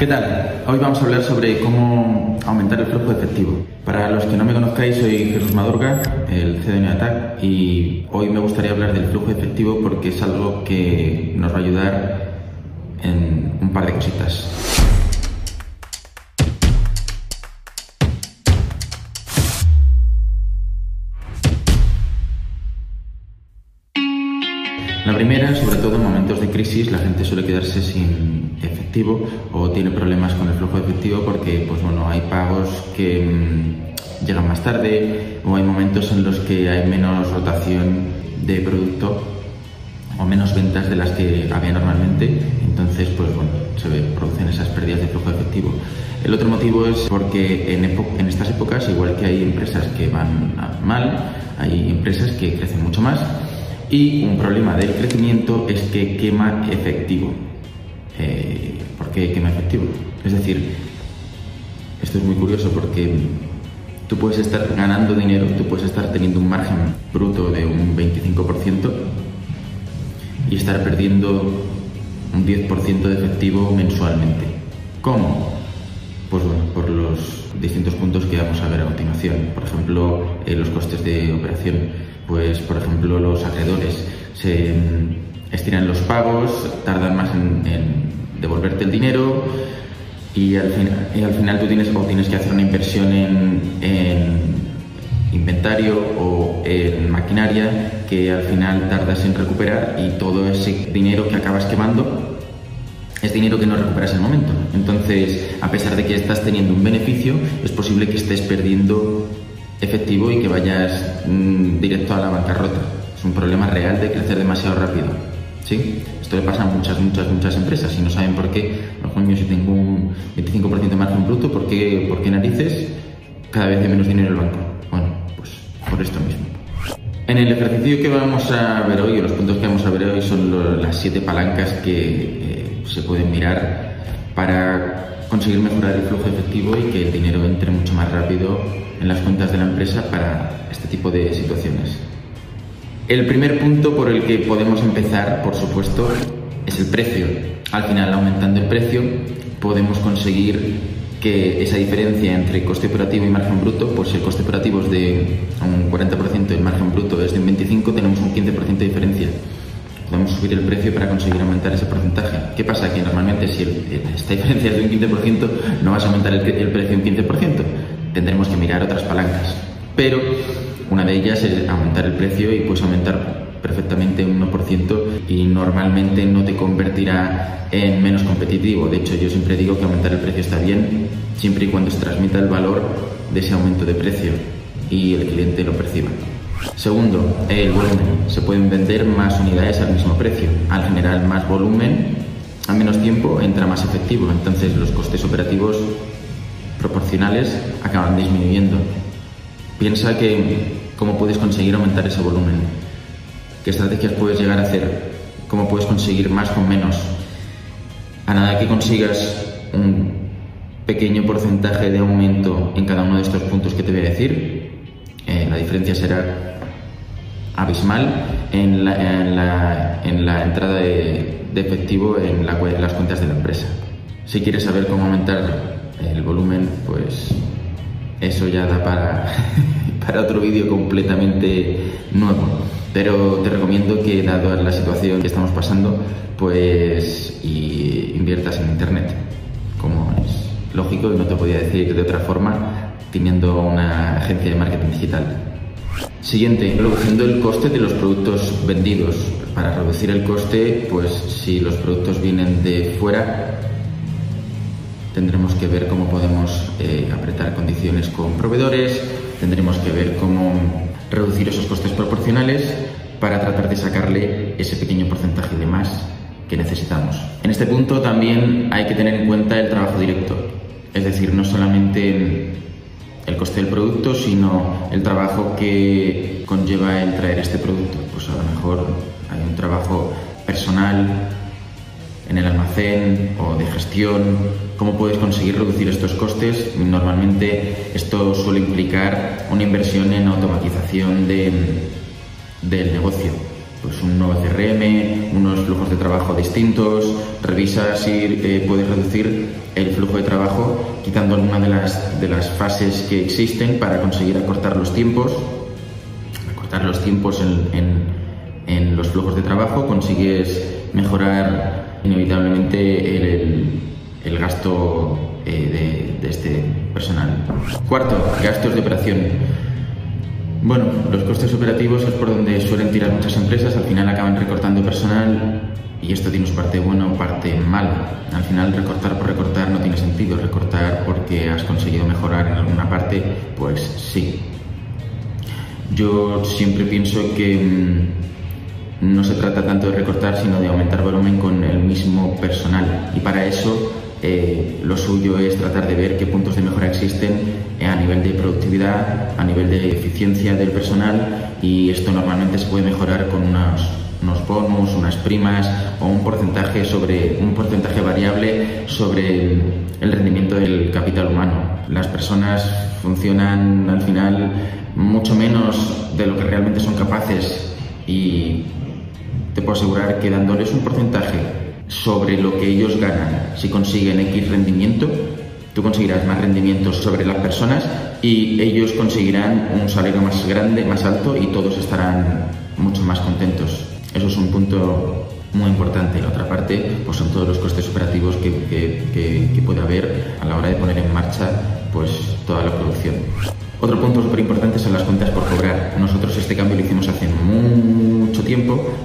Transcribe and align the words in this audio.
¿Qué 0.00 0.06
tal? 0.06 0.62
Hoy 0.66 0.78
vamos 0.78 0.98
a 0.98 1.04
hablar 1.04 1.22
sobre 1.22 1.60
cómo 1.60 2.38
aumentar 2.46 2.80
el 2.80 2.86
flujo 2.86 3.12
efectivo. 3.12 3.66
Para 3.84 4.10
los 4.10 4.24
que 4.24 4.34
no 4.34 4.46
me 4.46 4.54
conozcáis, 4.54 4.96
soy 4.96 5.30
Jesús 5.30 5.52
Madurga, 5.52 6.00
el 6.26 6.62
CEO 6.62 6.80
de 6.80 6.88
Attack, 6.88 7.44
y 7.44 8.06
hoy 8.10 8.30
me 8.30 8.40
gustaría 8.40 8.70
hablar 8.70 8.94
del 8.94 9.08
flujo 9.08 9.30
efectivo 9.30 9.78
porque 9.82 10.08
es 10.08 10.22
algo 10.22 10.64
que 10.64 11.34
nos 11.36 11.52
va 11.52 11.56
a 11.56 11.60
ayudar 11.60 12.30
en 13.02 13.58
un 13.60 13.70
par 13.74 13.84
de 13.84 13.92
cositas. 13.92 14.99
Primera, 25.20 25.54
sobre 25.54 25.76
todo 25.76 25.96
en 25.96 26.02
momentos 26.04 26.40
de 26.40 26.48
crisis, 26.48 26.90
la 26.90 26.96
gente 26.96 27.26
suele 27.26 27.44
quedarse 27.44 27.82
sin 27.82 28.56
efectivo 28.62 29.20
o 29.52 29.68
tiene 29.68 29.90
problemas 29.90 30.32
con 30.32 30.48
el 30.48 30.54
flujo 30.54 30.78
de 30.78 30.84
efectivo 30.84 31.20
porque 31.26 31.66
pues 31.68 31.82
bueno, 31.82 32.08
hay 32.08 32.22
pagos 32.30 32.70
que 32.96 33.20
mm, 33.20 34.24
llegan 34.24 34.48
más 34.48 34.64
tarde 34.64 35.40
o 35.44 35.56
hay 35.56 35.62
momentos 35.62 36.10
en 36.12 36.24
los 36.24 36.38
que 36.38 36.70
hay 36.70 36.88
menos 36.88 37.30
rotación 37.32 37.98
de 38.46 38.60
producto 38.60 39.22
o 40.18 40.24
menos 40.24 40.54
ventas 40.54 40.88
de 40.88 40.96
las 40.96 41.10
que 41.10 41.50
había 41.52 41.72
normalmente, 41.72 42.40
entonces 42.62 43.08
pues 43.10 43.28
bueno, 43.36 43.50
se 43.76 43.90
producen 44.18 44.48
esas 44.48 44.68
pérdidas 44.68 45.00
de 45.02 45.08
flujo 45.08 45.32
de 45.32 45.36
efectivo. 45.36 45.74
El 46.24 46.32
otro 46.32 46.48
motivo 46.48 46.86
es 46.86 46.96
porque 47.10 47.74
en, 47.74 47.84
en 47.84 48.26
estas 48.26 48.48
épocas, 48.48 48.88
igual 48.88 49.16
que 49.16 49.26
hay 49.26 49.42
empresas 49.42 49.86
que 49.98 50.08
van 50.08 50.54
mal, 50.82 51.34
hay 51.58 51.90
empresas 51.90 52.30
que 52.32 52.54
crecen 52.54 52.82
mucho 52.82 53.02
más 53.02 53.20
y 53.90 54.24
un 54.24 54.38
problema 54.38 54.76
del 54.76 54.94
crecimiento 54.94 55.66
es 55.68 55.82
que 55.82 56.16
quema 56.16 56.66
efectivo. 56.70 57.32
Eh, 58.18 58.74
¿Por 58.96 59.10
qué 59.10 59.32
quema 59.32 59.50
efectivo? 59.50 59.84
Es 60.24 60.32
decir, 60.32 60.74
esto 62.02 62.18
es 62.18 62.24
muy 62.24 62.36
curioso 62.36 62.70
porque 62.70 63.12
tú 64.08 64.16
puedes 64.16 64.38
estar 64.38 64.74
ganando 64.76 65.14
dinero, 65.14 65.46
tú 65.56 65.64
puedes 65.64 65.86
estar 65.86 66.12
teniendo 66.12 66.38
un 66.38 66.48
margen 66.48 66.76
bruto 67.12 67.50
de 67.50 67.66
un 67.66 67.96
25% 67.96 68.90
y 70.50 70.56
estar 70.56 70.82
perdiendo 70.84 71.64
un 72.32 72.46
10% 72.46 73.02
de 73.02 73.14
efectivo 73.14 73.72
mensualmente. 73.74 74.46
¿Cómo? 75.00 75.52
Pues 76.30 76.44
bueno, 76.44 76.64
por 76.74 76.88
los 77.10 77.60
distintos 77.60 77.94
puntos 77.94 78.24
que 78.26 78.36
vamos 78.36 78.60
a 78.60 78.68
ver 78.68 78.80
a 78.80 78.84
continuación. 78.84 79.50
Por 79.54 79.64
ejemplo, 79.64 80.26
eh, 80.46 80.54
los 80.54 80.68
costes 80.70 81.04
de 81.04 81.32
operación 81.32 82.10
pues 82.30 82.60
por 82.60 82.76
ejemplo 82.76 83.18
los 83.18 83.44
acreedores 83.44 84.06
se 84.34 84.72
mm, 84.72 85.52
estiran 85.52 85.86
los 85.88 85.98
pagos, 85.98 86.72
tardan 86.84 87.16
más 87.16 87.28
en, 87.34 87.60
devolverte 88.40 88.84
el 88.84 88.90
dinero 88.90 89.44
y 90.34 90.54
al, 90.54 90.70
final 90.70 91.58
tú 91.60 91.66
tienes, 91.66 91.94
o 91.94 92.00
tienes 92.04 92.28
que 92.28 92.36
hacer 92.36 92.52
una 92.52 92.62
inversión 92.62 93.12
en, 93.12 94.40
inventario 95.32 95.98
o 96.18 96.62
en 96.64 97.10
maquinaria 97.10 98.04
que 98.08 98.30
al 98.30 98.42
final 98.44 98.88
tardas 98.88 99.24
en 99.24 99.34
recuperar 99.34 99.96
y 99.98 100.18
todo 100.18 100.48
ese 100.48 100.88
dinero 100.92 101.28
que 101.28 101.36
acabas 101.36 101.66
quemando 101.66 102.38
es 103.22 103.32
dinero 103.32 103.58
que 103.58 103.66
no 103.66 103.76
recuperas 103.76 104.10
en 104.10 104.16
el 104.16 104.22
momento. 104.22 104.52
Entonces, 104.74 105.56
a 105.60 105.70
pesar 105.70 105.96
de 105.96 106.06
que 106.06 106.14
estás 106.14 106.42
teniendo 106.42 106.72
un 106.72 106.82
beneficio, 106.82 107.34
es 107.62 107.70
posible 107.70 108.08
que 108.08 108.16
estés 108.16 108.40
perdiendo 108.42 109.28
efectivo 109.80 110.30
y 110.30 110.40
que 110.40 110.48
vayas 110.48 111.22
mm, 111.26 111.80
directo 111.80 112.14
a 112.14 112.20
la 112.20 112.30
bancarrota. 112.30 112.80
Es 113.16 113.24
un 113.24 113.32
problema 113.32 113.66
real 113.66 114.00
de 114.00 114.10
crecer 114.10 114.38
demasiado 114.38 114.76
rápido. 114.76 115.08
¿Sí? 115.64 116.02
Esto 116.20 116.36
le 116.36 116.42
pasa 116.42 116.62
a 116.62 116.66
muchas, 116.66 116.98
muchas, 117.00 117.28
muchas 117.28 117.56
empresas 117.56 117.94
y 117.98 118.02
no 118.02 118.10
saben 118.10 118.34
por 118.34 118.50
qué. 118.50 118.78
Coño, 119.12 119.36
si 119.36 119.44
tengo 119.44 119.72
un 119.72 120.14
25% 120.36 120.88
de 120.88 120.96
margen 120.96 121.26
bruto, 121.26 121.50
¿por 121.52 121.66
qué, 121.66 122.06
¿por 122.08 122.22
qué 122.22 122.30
narices 122.30 122.88
cada 123.50 123.66
vez 123.66 123.80
hay 123.80 123.88
menos 123.88 124.06
dinero 124.06 124.28
en 124.28 124.34
el 124.34 124.40
banco? 124.40 124.58
Bueno, 124.90 125.08
pues 125.36 125.50
por 125.90 126.00
esto 126.00 126.18
mismo. 126.20 126.46
En 127.26 127.38
el 127.38 127.52
ejercicio 127.52 128.02
que 128.02 128.08
vamos 128.08 128.50
a 128.50 128.82
ver 128.88 129.00
hoy, 129.02 129.18
o 129.18 129.22
los 129.22 129.32
puntos 129.32 129.58
que 129.58 129.66
vamos 129.66 129.84
a 129.84 129.90
ver 129.90 130.04
hoy, 130.04 130.22
son 130.22 130.82
las 130.82 130.96
siete 130.96 131.20
palancas 131.20 131.72
que 131.84 132.39
se 132.92 133.02
pueden 133.02 133.30
mirar 133.30 133.94
para 134.34 135.26
conseguir 135.28 135.60
mejorar 135.60 135.94
el 135.94 136.02
flujo 136.02 136.28
efectivo 136.28 136.76
y 136.76 136.90
que 136.90 137.06
el 137.06 137.12
dinero 137.12 137.44
entre 137.44 137.70
mucho 137.70 137.92
más 137.94 138.10
rápido 138.10 138.60
en 139.00 139.08
las 139.08 139.20
cuentas 139.20 139.52
de 139.52 139.58
la 139.58 139.64
empresa 139.64 140.10
para 140.10 140.68
este 140.70 140.88
tipo 140.88 141.10
de 141.10 141.32
situaciones. 141.32 141.98
El 143.08 143.26
primer 143.26 143.58
punto 143.58 143.96
por 143.96 144.08
el 144.08 144.24
que 144.24 144.38
podemos 144.38 144.80
empezar, 144.82 145.42
por 145.42 145.54
supuesto, 145.54 146.08
es 146.66 146.78
el 146.78 146.86
precio. 146.86 147.26
Al 147.72 147.84
final, 147.84 148.12
aumentando 148.12 148.60
el 148.60 148.68
precio, 148.68 149.02
podemos 149.60 149.98
conseguir 149.98 150.78
que 151.20 151.62
esa 151.62 151.76
diferencia 151.76 152.34
entre 152.34 152.64
coste 152.64 152.86
operativo 152.86 153.24
y 153.26 153.28
margen 153.28 153.60
bruto, 153.60 153.88
pues 153.94 154.14
el 154.14 154.20
coste 154.20 154.42
operativo 154.42 154.80
es 154.80 154.90
de 154.90 155.38
un 155.60 155.90
40% 155.90 156.50
y 156.50 156.54
el 156.54 156.60
margen 156.60 156.92
bruto 156.92 157.22
es 157.22 157.32
de 157.32 157.40
un 157.40 157.46
25%, 157.46 157.94
tenemos 157.94 158.18
un 158.20 158.34
15% 158.34 158.78
de 158.78 158.84
diferencia 158.84 159.28
podemos 160.10 160.32
subir 160.32 160.52
el 160.52 160.60
precio 160.60 160.92
para 160.92 161.08
conseguir 161.08 161.40
aumentar 161.40 161.72
ese 161.72 161.86
porcentaje. 161.86 162.36
¿Qué 162.56 162.64
pasa? 162.64 162.92
Que 162.92 163.00
normalmente 163.00 163.46
si 163.48 163.62
esta 164.14 164.34
diferencia 164.34 164.70
es 164.70 164.76
de 164.76 164.82
un 164.82 165.22
15%, 165.22 165.48
no 165.82 165.92
vas 165.92 166.04
a 166.04 166.08
aumentar 166.08 166.34
el, 166.34 166.40
el 166.40 166.68
precio 166.72 166.96
un 166.96 167.04
15%. 167.04 167.62
Tendremos 168.12 168.48
que 168.48 168.56
mirar 168.56 168.82
otras 168.82 169.02
palancas. 169.04 169.54
Pero 169.94 170.20
una 170.90 171.04
de 171.04 171.14
ellas 171.14 171.42
es 171.44 171.68
aumentar 171.68 172.06
el 172.06 172.12
precio 172.14 172.52
y 172.52 172.60
puedes 172.60 172.82
aumentar 172.82 173.40
perfectamente 173.62 174.24
un 174.24 174.40
1% 174.50 175.28
y 175.28 175.44
normalmente 175.44 176.24
no 176.26 176.44
te 176.44 176.56
convertirá 176.56 177.68
en 177.70 178.02
menos 178.02 178.22
competitivo. 178.24 178.88
De 178.88 178.96
hecho, 178.96 179.14
yo 179.14 179.30
siempre 179.30 179.56
digo 179.56 179.78
que 179.78 179.84
aumentar 179.84 180.12
el 180.12 180.18
precio 180.18 180.40
está 180.40 180.58
bien 180.58 181.08
siempre 181.36 181.66
y 181.66 181.68
cuando 181.68 181.90
se 181.90 182.00
transmita 182.00 182.38
el 182.38 182.48
valor 182.48 182.82
de 183.32 183.40
ese 183.40 183.54
aumento 183.54 183.84
de 183.84 183.94
precio 183.94 184.32
y 184.90 185.14
el 185.14 185.26
cliente 185.26 185.62
lo 185.62 185.72
perciba. 185.72 186.08
Segundo, 186.76 187.46
el 187.48 187.72
volumen. 187.72 188.24
Se 188.28 188.42
pueden 188.42 188.68
vender 188.68 189.04
más 189.04 189.40
unidades 189.40 189.80
al 189.80 189.92
mismo 189.92 190.14
precio. 190.14 190.48
Al 190.68 190.84
generar 190.84 191.24
más 191.26 191.48
volumen, 191.48 192.16
a 192.68 192.74
menos 192.74 193.00
tiempo 193.02 193.40
entra 193.40 193.66
más 193.66 193.84
efectivo. 193.84 194.30
Entonces 194.30 194.76
los 194.76 194.90
costes 194.90 195.24
operativos 195.24 195.76
proporcionales 196.78 197.54
acaban 197.82 198.16
disminuyendo. 198.16 198.76
Piensa 199.78 200.18
que 200.18 200.90
cómo 200.96 201.18
puedes 201.18 201.38
conseguir 201.38 201.74
aumentar 201.74 202.06
ese 202.06 202.20
volumen. 202.20 202.60
¿Qué 203.64 203.70
estrategias 203.70 204.12
puedes 204.12 204.38
llegar 204.38 204.58
a 204.58 204.62
hacer? 204.62 205.12
¿Cómo 205.48 205.68
puedes 205.68 205.86
conseguir 205.86 206.30
más 206.30 206.50
con 206.50 206.68
menos? 206.68 206.96
A 208.26 208.34
nada 208.34 208.58
que 208.58 208.66
consigas 208.66 209.46
un 209.72 210.12
pequeño 210.86 211.24
porcentaje 211.24 211.90
de 211.90 211.98
aumento 211.98 212.72
en 212.76 212.84
cada 212.84 213.02
uno 213.02 213.16
de 213.16 213.22
estos 213.22 213.42
puntos 213.44 213.74
que 213.74 213.82
te 213.82 213.92
voy 213.92 214.00
a 214.00 214.10
decir, 214.10 214.59
eh, 215.30 215.46
la 215.48 215.58
diferencia 215.58 215.94
será 215.94 216.58
abismal 217.54 218.26
en 218.50 218.84
la, 218.84 220.02
en 220.02 220.26
la, 220.26 220.44
entrada 220.44 220.74
de, 220.74 221.44
efectivo 221.54 222.16
en, 222.18 222.44
las 222.44 222.92
cuentas 222.94 223.20
de 223.20 223.28
la 223.28 223.34
empresa. 223.34 223.66
Si 224.26 224.40
quieres 224.40 224.64
saber 224.64 224.88
cómo 224.88 225.04
aumentar 225.04 225.92
el 226.00 226.22
volumen, 226.22 226.68
pues 226.84 227.28
eso 228.20 228.48
ya 228.48 228.66
da 228.66 228.82
para, 228.82 230.20
otro 230.20 230.40
vídeo 230.40 230.68
completamente 230.68 231.92
nuevo. 232.10 232.42
Pero 232.92 233.34
te 233.44 233.50
recomiendo 233.50 234.02
que, 234.02 234.24
dado 234.24 234.60
la 234.60 234.72
situación 234.72 235.20
que 235.20 235.28
estamos 235.28 235.50
pasando, 235.52 235.96
pues 236.36 237.40
inviertas 237.44 238.58
en 238.58 238.70
Internet, 238.70 239.14
como 239.80 240.12
es 240.24 240.50
lógico 240.74 241.12
y 241.12 241.16
no 241.16 241.24
te 241.24 241.36
podía 241.36 241.58
decir 241.58 241.94
de 241.94 242.02
otra 242.02 242.18
forma, 242.18 242.89
teniendo 243.12 243.60
una 243.60 244.18
agencia 244.18 244.50
de 244.50 244.56
marketing 244.56 244.90
digital. 244.92 245.50
Siguiente, 246.20 246.74
reduciendo 246.76 247.24
el 247.24 247.40
coste 247.40 247.68
de 247.68 247.78
los 247.78 247.92
productos 247.94 248.66
vendidos. 248.66 249.16
Para 249.54 249.74
reducir 249.74 250.10
el 250.10 250.22
coste, 250.24 250.86
pues 250.90 251.10
si 251.12 251.60
los 251.60 251.74
productos 251.76 252.20
vienen 252.20 252.62
de 252.62 252.96
fuera, 253.00 253.58
tendremos 255.14 255.54
que 255.54 255.66
ver 255.66 255.88
cómo 255.88 256.08
podemos 256.08 256.70
eh, 256.78 257.08
apretar 257.12 257.54
condiciones 257.54 258.08
con 258.08 258.32
proveedores, 258.34 259.02
tendremos 259.40 259.76
que 259.78 259.90
ver 259.90 260.16
cómo 260.16 260.52
reducir 261.10 261.48
esos 261.48 261.66
costes 261.66 261.90
proporcionales 261.92 262.72
para 263.18 263.40
tratar 263.40 263.68
de 263.68 263.76
sacarle 263.76 264.54
ese 264.58 264.76
pequeño 264.76 265.06
porcentaje 265.06 265.56
de 265.56 265.66
más 265.66 265.88
que 266.48 266.56
necesitamos. 266.56 267.16
En 267.42 267.50
este 267.50 267.66
punto 267.66 268.00
también 268.00 268.68
hay 268.72 268.86
que 268.86 268.94
tener 268.94 269.14
en 269.14 269.26
cuenta 269.26 269.58
el 269.58 269.68
trabajo 269.68 269.98
directo, 269.98 270.36
es 270.94 271.04
decir, 271.04 271.34
no 271.34 271.44
solamente 271.44 272.52
el 273.26 273.36
coste 273.36 273.62
del 273.62 273.68
producto, 273.68 274.14
sino 274.14 274.88
el 274.90 275.02
trabajo 275.02 275.54
que 275.56 276.42
conlleva 276.46 277.02
el 277.02 277.16
traer 277.16 277.38
este 277.38 277.58
producto. 277.58 277.98
Pues 278.12 278.28
a 278.28 278.36
lo 278.36 278.42
mejor 278.42 278.86
hay 279.30 279.40
un 279.48 279.54
trabajo 279.54 280.12
personal 280.46 281.28
en 282.28 282.38
el 282.38 282.46
almacén 282.46 283.36
o 283.38 283.56
de 283.56 283.66
gestión. 283.66 284.38
¿Cómo 284.76 284.96
puedes 284.96 285.18
conseguir 285.18 285.58
reducir 285.58 285.88
estos 285.88 286.12
costes? 286.14 286.76
Normalmente 286.76 287.90
esto 287.94 288.34
suele 288.34 288.60
implicar 288.60 289.48
una 289.50 289.62
inversión 289.62 290.12
en 290.12 290.28
automatización 290.28 291.28
del 291.28 292.92
negocio. 292.92 293.32
Pues 293.82 294.02
un 294.02 294.18
nuevo 294.18 294.34
CRM, 294.42 295.36
unos 295.36 295.60
flujos 295.60 295.88
de 295.90 295.96
trabajo 295.96 296.34
distintos, 296.34 297.16
revisa 297.42 297.96
si 297.96 298.10
eh, 298.10 298.64
puedes 298.66 298.88
reducir 298.88 299.48
el 299.74 299.90
flujo 299.90 300.18
de 300.18 300.22
trabajo 300.22 301.00
quitando 301.04 301.34
alguna 301.34 301.60
de 301.60 301.68
las, 301.68 302.20
de 302.20 302.28
las 302.28 302.50
fases 302.50 303.06
que 303.08 303.24
existen 303.24 303.78
para 303.78 304.00
conseguir 304.00 304.36
acortar 304.36 304.76
los 304.76 304.92
tiempos, 304.94 305.32
acortar 306.52 306.84
los 306.84 307.02
tiempos 307.02 307.40
en, 307.40 308.20
los 308.96 309.08
flujos 309.08 309.34
de 309.34 309.42
trabajo, 309.42 309.86
consigues 309.86 310.62
mejorar 310.92 312.00
inevitablemente 312.04 313.16
el, 313.16 314.38
gasto 314.38 315.18
eh, 315.44 316.16
de, 316.20 316.22
de 316.22 316.30
este 316.30 316.64
personal. 316.92 317.44
Cuarto, 317.88 318.16
gastos 318.42 318.74
de 318.74 318.80
operación. 318.80 319.16
Bueno, 320.62 320.84
los 321.10 321.22
costes 321.24 321.54
operativos 321.54 322.02
es 322.02 322.10
por 322.10 322.28
donde 322.28 322.60
suelen 322.60 322.90
tirar 322.90 323.10
muchas 323.12 323.34
empresas, 323.36 323.74
al 323.76 323.84
final 323.84 324.06
acaban 324.08 324.36
recortando 324.36 324.82
personal 324.82 325.62
y 326.02 326.12
esto 326.12 326.30
tiene 326.30 326.46
su 326.46 326.54
parte 326.54 326.78
buena 326.80 327.06
o 327.06 327.14
parte 327.14 327.54
mala. 327.58 328.10
Al 328.32 328.42
final 328.44 328.72
recortar 328.74 329.16
por 329.16 329.26
recortar 329.26 329.70
no 329.70 329.78
tiene 329.78 329.96
sentido, 329.96 330.36
recortar 330.36 331.04
porque 331.06 331.48
has 331.48 331.64
conseguido 331.64 332.04
mejorar 332.04 332.46
en 332.46 332.52
alguna 332.54 332.88
parte, 332.90 333.22
pues 333.56 333.80
sí. 333.80 334.38
Yo 335.94 336.44
siempre 336.44 336.84
pienso 336.84 337.34
que 337.34 337.56
mm, 339.00 339.14
no 339.14 339.24
se 339.24 339.34
trata 339.36 339.64
tanto 339.64 339.90
de 339.90 339.96
recortar, 339.96 340.36
sino 340.36 340.60
de 340.60 340.68
aumentar 340.68 341.02
volumen 341.02 341.38
con 341.38 341.64
el 341.64 341.78
mismo 341.78 342.36
personal 342.38 343.12
y 343.16 343.20
para 343.20 343.46
eso 343.46 343.99
eh, 344.22 344.80
lo 344.84 344.98
suyo 344.98 345.38
es 345.38 345.56
tratar 345.56 345.88
de 345.88 345.94
ver 345.94 346.18
qué 346.18 346.26
puntos 346.26 346.54
de 346.56 346.62
mejora 346.62 346.88
existen 346.88 347.32
eh, 347.78 347.86
a 347.86 347.96
nivel 347.96 348.22
de 348.22 348.30
productividad, 348.30 349.30
a 349.38 349.44
nivel 349.44 349.70
de 349.70 349.92
eficiencia 349.92 350.54
del 350.54 350.70
personal 350.72 351.54
y 351.62 351.88
esto 351.88 352.12
normalmente 352.12 352.58
se 352.58 352.66
puede 352.66 352.84
mejorar 352.84 353.28
con 353.28 353.42
unos, 353.42 353.88
unos 354.22 354.46
bonus, 354.46 354.90
unas 354.94 355.16
primas 355.16 355.70
o 356.00 356.06
un 356.06 356.22
porcentaje 356.22 356.84
sobre 356.84 357.38
un 357.40 357.54
porcentaje 357.54 358.02
variable 358.02 358.86
sobre 358.88 359.52
el, 360.00 360.12
rendimiento 360.12 360.56
del 360.56 360.90
capital 360.90 361.28
humano. 361.28 361.80
Las 361.88 362.06
personas 362.06 362.62
funcionan 363.00 363.88
al 363.88 364.02
final 364.02 364.52
mucho 364.96 365.34
menos 365.34 366.14
de 366.18 366.26
lo 366.26 366.36
que 366.36 366.44
realmente 366.44 366.80
son 366.80 366.94
capaces 366.94 367.74
y 368.06 368.64
te 369.54 369.62
puedo 369.62 369.78
asegurar 369.78 370.20
que 370.20 370.28
dándoles 370.28 370.72
un 370.72 370.80
porcentaje 370.80 371.59
sobre 371.90 372.40
lo 372.40 372.58
que 372.58 372.68
ellos 372.68 372.98
ganan. 372.98 373.52
Si 373.56 373.68
consiguen 373.68 374.20
X 374.20 374.48
rendimiento, 374.48 375.10
tú 375.74 375.82
conseguirás 375.82 376.24
más 376.24 376.40
rendimientos 376.40 376.96
sobre 376.96 377.26
las 377.26 377.36
personas 377.38 377.84
y 378.22 378.60
ellos 378.60 378.92
conseguirán 378.92 379.70
un 379.80 379.88
salario 379.88 380.22
más 380.22 380.46
grande, 380.46 380.84
más 380.84 381.04
alto 381.04 381.36
y 381.36 381.48
todos 381.48 381.76
estarán 381.76 382.46
mucho 382.76 383.02
más 383.02 383.20
contentos. 383.20 383.84
Eso 384.14 384.28
es 384.28 384.36
un 384.36 384.48
punto 384.48 385.28
muy 385.52 385.68
importante. 385.68 386.20
La 386.20 386.28
otra 386.28 386.48
parte 386.48 387.02
pues 387.04 387.16
son 387.16 387.28
todos 387.30 387.48
los 387.48 387.58
costes 387.58 387.88
operativos 387.88 388.36
que, 388.36 388.50
que, 388.70 389.62
puede 389.66 389.80
haber 389.80 390.36
a 390.40 390.44
la 390.44 390.56
hora 390.56 390.68
de 390.68 390.76
poner 390.76 390.98
en 390.98 391.12
marcha 391.12 391.50
pues, 391.92 392.10
toda 392.46 392.64
la 392.64 392.72
producción. 392.72 393.14
Otro 393.80 393.98
punto 393.98 394.22
súper 394.22 394.40
importante 394.40 394.78
son 394.78 394.92
las 394.92 395.02
cuentas 395.02 395.30
por 395.30 395.44
cobrar. 395.44 395.96
Nosotros 395.98 396.36
este 396.36 396.54
cambio 396.54 396.76
lo 396.76 396.82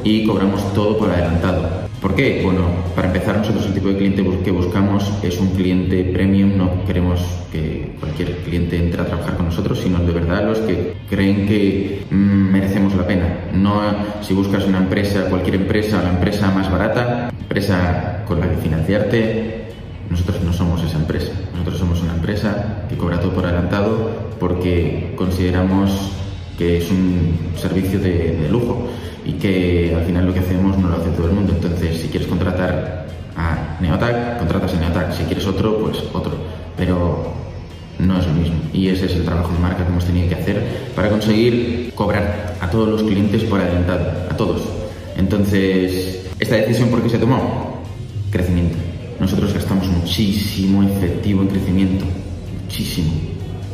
y 0.04 0.26
cobramos 0.26 0.74
todo 0.74 0.98
por 0.98 1.10
adelantado. 1.10 1.86
¿Por 2.06 2.14
qué? 2.14 2.42
Bueno, 2.44 2.62
para 2.96 3.08
empezar, 3.08 3.38
nosotros 3.38 3.66
el 3.66 3.74
tipo 3.74 3.88
de 3.88 3.98
cliente 3.98 4.24
que 4.44 4.52
buscamos 4.52 5.12
es 5.24 5.40
un 5.40 5.50
cliente 5.56 6.04
premium, 6.04 6.56
no 6.56 6.86
queremos 6.86 7.20
que 7.52 7.96
cualquier 8.00 8.38
cliente 8.44 8.78
entre 8.78 9.02
a 9.02 9.06
trabajar 9.06 9.38
con 9.38 9.48
nosotros, 9.48 9.80
sino 9.80 9.98
de 9.98 10.12
verdad 10.12 10.46
los 10.46 10.60
que 10.60 10.94
creen 11.10 11.48
que 11.48 12.04
mm, 12.12 12.16
merecemos 12.16 12.94
la 12.96 13.08
pena. 13.08 13.50
No 13.54 13.82
si 14.22 14.36
buscas 14.36 14.66
una 14.66 14.78
empresa, 14.78 15.30
cualquier 15.32 15.56
empresa, 15.56 16.02
la 16.04 16.10
empresa 16.10 16.52
más 16.52 16.72
barata, 16.72 17.32
empresa 17.40 18.24
con 18.28 18.40
la 18.40 18.50
que 18.50 18.58
financiarte, 18.58 19.66
nosotros 20.08 20.42
no 20.44 20.54
somos 20.54 20.84
esa 20.84 21.00
empresa. 21.00 21.32
Nosotros 21.54 21.80
somos 21.80 22.04
una 22.04 22.14
empresa 22.14 22.86
que 22.88 22.98
cobra 22.98 23.20
todo 23.20 23.32
por 23.32 23.46
adelantado 23.46 24.12
porque 24.40 25.14
consideramos 25.16 26.12
que 26.56 26.78
es 26.78 26.92
un 26.92 27.36
servicio 27.56 28.00
de 28.00 28.48
lujo 28.52 28.90
y 29.26 29.34
que 29.34 29.94
al 29.96 30.06
final 30.06 30.26
lo 30.28 30.34
que 30.34 30.40
hacemos 30.40 30.78
no 30.78 30.90
lo 30.90 30.98
hace 30.98 31.10
todo 31.10 31.28
el 31.28 31.34
mundo. 31.34 31.54
Entonces, 31.54 32.02
si 32.02 32.08
quieres 32.08 32.28
contratar 32.28 33.08
a 33.36 33.78
Neotac, 33.82 34.38
contratas 34.40 34.74
a 34.74 34.80
Neotac. 34.80 35.14
Si 35.14 35.24
quieres 35.24 35.46
otro, 35.48 35.80
pues 35.80 35.98
otro. 36.14 36.34
Pero 36.78 37.34
no 38.00 38.20
es 38.20 38.28
lo 38.28 38.34
mismo. 38.34 38.56
Y 38.72 38.90
ese 38.90 39.06
es 39.08 39.16
el 39.16 39.26
trabajo 39.26 39.52
de 39.54 39.60
marca 39.60 39.84
que 39.84 39.92
hemos 39.92 40.06
tenido 40.06 40.30
que 40.30 40.36
hacer 40.36 40.64
para 40.96 41.10
conseguir 41.10 41.92
cobrar 41.96 42.56
a 42.62 42.70
todos 42.70 42.88
los 42.88 43.04
clientes 43.04 43.44
por 43.44 43.60
adelantado, 43.60 44.06
a 44.30 44.38
todos. 44.38 44.62
Entonces, 45.18 46.28
¿esta 46.40 46.56
decisión 46.56 46.90
por 46.90 47.02
qué 47.02 47.10
se 47.10 47.18
tomó? 47.18 47.82
Crecimiento. 48.32 48.78
Nosotros 49.20 49.54
gastamos 49.54 49.88
muchísimo 49.88 50.84
efectivo 50.84 51.42
en 51.42 51.48
crecimiento, 51.48 52.06
muchísimo, 52.64 53.12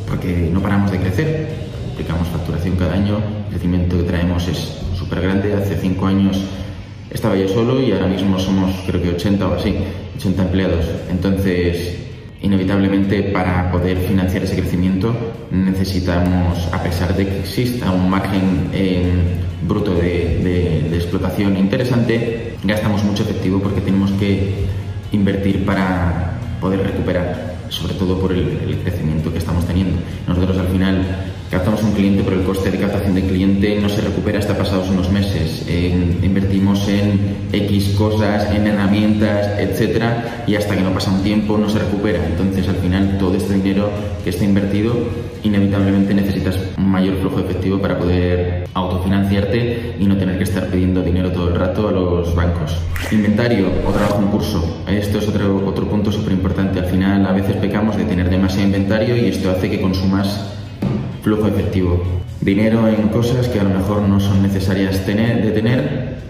porque 0.08 0.50
no 0.54 0.62
paramos 0.62 0.92
de 0.92 1.00
crecer. 1.00 1.50
Aplicamos 1.94 2.28
facturación 2.28 2.76
cada 2.76 2.94
año, 2.94 3.18
el 3.18 3.50
crecimiento 3.50 3.98
que 3.98 4.04
traemos 4.04 4.48
es 4.48 4.82
súper 5.12 5.24
grande. 5.24 5.54
Hace 5.54 5.76
cinco 5.76 6.06
años 6.08 6.38
estaba 7.10 7.36
yo 7.36 7.48
solo 7.50 7.82
y 7.82 7.92
ahora 7.92 8.08
mismo 8.08 8.40
somos 8.40 8.74
creo 8.88 9.02
que 9.02 9.10
80 9.10 9.46
o 9.46 9.54
así, 9.56 9.76
80 10.18 10.44
empleados. 10.44 10.86
Entonces, 11.10 11.98
inevitablemente 12.42 13.24
para 13.24 13.70
poder 13.72 13.98
financiar 13.98 14.44
ese 14.44 14.56
crecimiento 14.56 15.14
necesitamos, 15.52 16.66
a 16.72 16.82
pesar 16.82 17.16
de 17.16 17.28
que 17.28 17.40
exista 17.40 17.92
un 17.92 18.10
margen 18.10 18.70
eh, 18.74 19.12
bruto 19.68 19.94
de, 19.94 20.88
explotación 20.96 21.58
interesante, 21.58 22.56
gastamos 22.64 23.04
mucho 23.04 23.24
efectivo 23.24 23.60
porque 23.60 23.82
tenemos 23.82 24.12
que 24.12 24.66
invertir 25.12 25.66
para 25.66 26.40
poder 26.62 26.84
recuperar, 26.84 27.58
sobre 27.68 27.96
todo 27.96 28.18
por 28.18 28.32
el, 28.32 28.60
el 28.66 28.78
crecimiento 28.82 29.30
que 29.30 29.40
estamos 29.40 29.66
teniendo. 29.66 29.98
Nosotros 30.26 30.58
al 30.58 30.68
final 30.68 31.04
captamos 31.52 31.84
un 31.84 31.92
cliente, 31.92 32.24
pero 32.24 32.40
el 32.40 32.46
coste 32.46 32.72
de 32.72 32.80
captación 32.80 33.14
de 33.14 33.24
cliente 33.24 33.78
no 33.82 33.90
se 33.90 34.02
recupera 34.02 34.40
hasta 34.40 34.58
pasados 34.58 34.90
unos 34.90 35.12
meses. 35.12 35.68
invertimos 36.24 36.88
en 36.88 37.50
X 37.52 37.94
cosas, 37.98 38.50
en 38.56 38.68
herramientas, 38.68 39.60
etcétera, 39.60 40.46
y 40.48 40.56
hasta 40.56 40.76
que 40.76 40.82
no 40.82 40.94
pasa 40.94 41.12
un 41.12 41.22
tiempo 41.24 41.58
no 41.58 41.68
se 41.70 41.80
recupera. 41.80 42.26
Entonces, 42.26 42.70
al 42.70 42.78
final, 42.78 43.18
todo 43.20 43.36
este 43.36 43.54
dinero 43.56 43.90
que 44.24 44.30
está 44.30 44.46
invertido, 44.46 44.94
inevitablemente 45.44 46.14
necesitas 46.14 46.58
un 46.78 46.90
mayor 46.90 47.18
flujo 47.18 47.42
efectivo 47.42 47.80
para 47.80 47.98
poder 47.98 48.68
autofinanciarte 48.74 49.96
y 50.00 50.06
no 50.06 50.16
tener 50.16 50.38
que 50.38 50.46
estar 50.46 50.68
pidiendo 50.68 51.02
dinero 51.02 51.32
todo 51.32 51.50
el 51.50 51.56
rato 51.56 51.90
a 51.90 51.92
los 51.92 52.34
bancos. 52.34 52.78
Inventario 53.12 53.68
o 53.86 53.92
trabajo 53.92 54.22
en 54.22 54.28
curso. 54.28 54.84
Esto 54.88 55.20
es 55.20 55.28
otro, 55.28 55.68
otro 55.68 55.86
punto 55.90 56.14
súper 56.14 56.32
importante. 56.32 56.80
Al 56.80 56.86
final, 56.86 57.26
a 57.26 57.34
veces 57.34 57.58
pecamos 57.58 57.98
de 57.98 58.06
tener 58.06 58.30
demasiado 58.30 58.68
inventario 58.68 59.18
y 59.18 59.26
esto 59.26 59.52
hace 59.52 59.70
que 59.70 59.82
consumas 59.82 60.61
flujo 61.22 61.48
efectivo. 61.48 62.02
Dinero 62.42 62.88
en 62.88 63.10
cosas 63.10 63.48
que 63.48 63.60
a 63.60 63.64
lo 63.64 63.70
mejor 63.70 64.02
no 64.02 64.20
son 64.20 64.42
necesarias 64.42 65.06
tener, 65.06 65.44
de 65.44 65.52
tener 65.52 66.22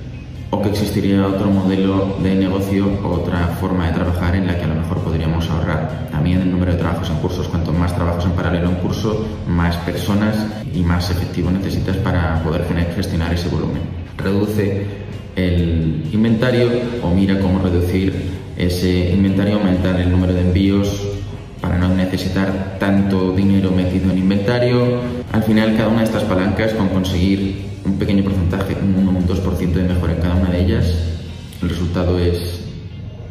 o 0.50 0.62
que 0.62 0.70
existiría 0.70 1.26
otro 1.26 1.50
modelo 1.50 2.18
de 2.22 2.36
negocio, 2.36 3.00
otra 3.04 3.56
forma 3.60 3.88
de 3.88 3.94
trabajar 3.94 4.36
en 4.36 4.48
la 4.48 4.58
que 4.58 4.66
a 4.66 4.68
lo 4.68 4.76
mejor 4.76 4.98
podríamos 5.00 5.50
ahorrar. 5.50 6.10
También 6.12 6.42
el 6.42 6.52
número 6.52 6.74
de 6.74 6.78
trabajos 6.78 7.10
en 7.10 7.16
cursos, 7.18 7.48
cuanto 7.48 7.72
más 7.72 7.96
trabajos 7.96 8.26
en 8.26 8.32
paralelo 8.32 8.70
en 8.70 8.76
curso, 8.76 9.26
más 9.48 9.78
personas 9.78 10.36
y 10.74 10.84
más 10.84 11.10
efectivo 11.10 11.50
necesitas 11.50 11.96
para 11.98 12.44
poder 12.44 12.66
gestionar 12.94 13.34
ese 13.34 13.48
volumen. 13.48 13.82
Reduce 14.18 14.86
el 15.38 16.04
inventario 16.12 16.70
o 17.02 17.10
mira 17.12 17.40
cómo 17.40 17.60
reducir 17.60 18.14
ese 18.58 19.12
inventario, 19.12 19.56
aumentar 19.56 20.00
el 20.02 20.12
número 20.12 20.34
de 20.34 20.42
envíos 20.42 21.11
no 21.82 21.96
necesitar 21.96 22.78
tanto 22.80 23.34
dinero 23.36 23.72
metido 23.72 24.12
en 24.12 24.20
inventario. 24.20 25.00
Al 25.32 25.44
final, 25.44 25.76
cada 25.76 25.90
una 25.90 26.00
de 26.00 26.06
estas 26.06 26.24
palancas, 26.24 26.74
con 26.74 26.90
conseguir 26.90 27.66
un 27.84 27.98
pequeño 27.98 28.24
porcentaje, 28.24 28.78
un 28.82 28.96
1 29.08 29.12
o 29.12 29.18
un 29.18 29.28
2% 29.28 29.74
de 29.74 29.84
mejora 29.84 30.14
en 30.14 30.22
cada 30.22 30.36
una 30.36 30.50
de 30.52 30.62
ellas, 30.64 30.86
el 31.62 31.70
resultado 31.70 32.20
es 32.20 32.62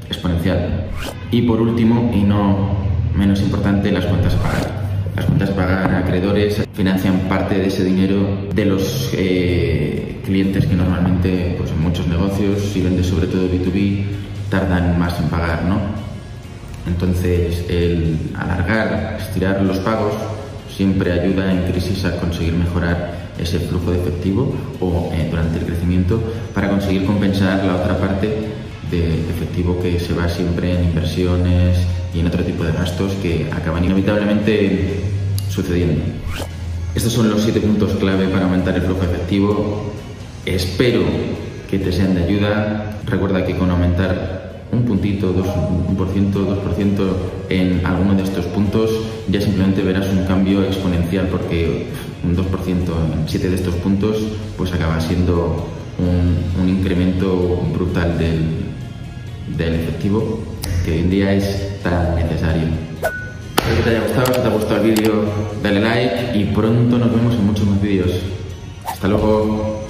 exponencial. 0.08 0.88
Y 1.30 1.42
por 1.42 1.60
último, 1.60 2.10
y 2.12 2.22
no 2.22 2.76
menos 3.14 3.40
importante, 3.40 3.92
las 3.92 4.04
cuentas 4.06 4.34
a 4.34 4.42
pagar. 4.42 4.80
Las 5.14 5.24
cuentas 5.26 5.50
a 5.50 5.54
pagar 5.54 5.90
a 5.94 5.98
acreedores 5.98 6.62
financian 6.72 7.20
parte 7.28 7.56
de 7.56 7.66
ese 7.68 7.84
dinero 7.84 8.48
de 8.52 8.64
los 8.64 9.10
eh, 9.14 10.20
clientes 10.24 10.66
que 10.66 10.74
normalmente, 10.74 11.54
pues 11.56 11.70
en 11.70 11.82
muchos 11.82 12.08
negocios, 12.08 12.60
si 12.72 12.80
vendes 12.80 13.06
sobre 13.06 13.28
todo 13.28 13.48
B2B, 13.48 14.04
tardan 14.50 14.98
más 14.98 15.18
en 15.20 15.28
pagar, 15.28 15.64
¿no? 15.64 15.99
Entonces, 16.86 17.64
el 17.68 18.16
alargar, 18.34 19.18
estirar 19.20 19.62
los 19.62 19.78
pagos 19.78 20.14
siempre 20.74 21.12
ayuda 21.12 21.52
en 21.52 21.70
crisis 21.70 22.04
a 22.04 22.16
conseguir 22.16 22.54
mejorar 22.54 23.30
ese 23.38 23.58
flujo 23.58 23.90
de 23.90 24.00
efectivo 24.00 24.54
o 24.80 25.10
eh, 25.12 25.28
durante 25.30 25.58
el 25.58 25.64
crecimiento 25.64 26.22
para 26.54 26.68
conseguir 26.68 27.04
compensar 27.04 27.64
la 27.64 27.76
otra 27.76 27.98
parte 27.98 28.28
de 28.90 29.14
efectivo 29.30 29.80
que 29.80 30.00
se 30.00 30.14
va 30.14 30.28
siempre 30.28 30.74
en 30.74 30.84
inversiones 30.84 31.78
y 32.14 32.20
en 32.20 32.26
otro 32.26 32.42
tipo 32.44 32.64
de 32.64 32.72
gastos 32.72 33.12
que 33.22 33.48
acaban 33.52 33.84
inevitablemente 33.84 35.00
sucediendo. 35.48 36.02
Estos 36.94 37.12
son 37.12 37.30
los 37.30 37.42
siete 37.42 37.60
puntos 37.60 37.92
clave 37.94 38.26
para 38.28 38.44
aumentar 38.44 38.74
el 38.74 38.82
flujo 38.82 39.04
efectivo. 39.04 39.92
Espero 40.44 41.02
que 41.70 41.78
te 41.78 41.92
sean 41.92 42.14
de 42.14 42.24
ayuda. 42.24 42.98
Recuerda 43.06 43.44
que 43.46 43.56
con 43.56 43.70
aumentar 43.70 44.49
un 44.72 44.84
puntito, 44.84 45.32
dos, 45.32 45.46
un 45.88 45.96
por 45.96 46.08
ciento, 46.08 46.40
dos 46.40 46.58
por 46.58 46.74
ciento 46.74 47.16
en 47.48 47.84
alguno 47.84 48.14
de 48.14 48.22
estos 48.22 48.44
puntos, 48.46 48.90
ya 49.28 49.40
simplemente 49.40 49.82
verás 49.82 50.06
un 50.08 50.24
cambio 50.24 50.64
exponencial 50.64 51.26
porque 51.28 51.86
un 52.22 52.36
2% 52.36 52.42
en 52.42 53.28
7 53.28 53.48
de 53.48 53.56
estos 53.56 53.74
puntos 53.76 54.16
pues 54.56 54.72
acaba 54.72 55.00
siendo 55.00 55.66
un, 55.98 56.62
un 56.62 56.68
incremento 56.68 57.60
brutal 57.72 58.16
del, 58.18 58.44
del 59.56 59.74
efectivo 59.74 60.38
que 60.84 60.92
hoy 60.92 60.98
en 60.98 61.10
día 61.10 61.32
es 61.32 61.82
tan 61.82 62.14
necesario. 62.14 62.68
Espero 63.56 63.76
que 63.76 63.82
te 63.82 63.90
haya 63.90 64.06
gustado, 64.06 64.26
si 64.34 64.40
te 64.40 64.46
ha 64.46 64.50
gustado 64.50 64.84
el 64.84 64.94
vídeo 64.94 65.24
dale 65.62 65.80
like 65.80 66.38
y 66.38 66.44
pronto 66.44 66.98
nos 66.98 67.10
vemos 67.10 67.34
en 67.34 67.46
muchos 67.46 67.66
más 67.66 67.80
vídeos. 67.80 68.10
Hasta 68.86 69.08
luego. 69.08 69.89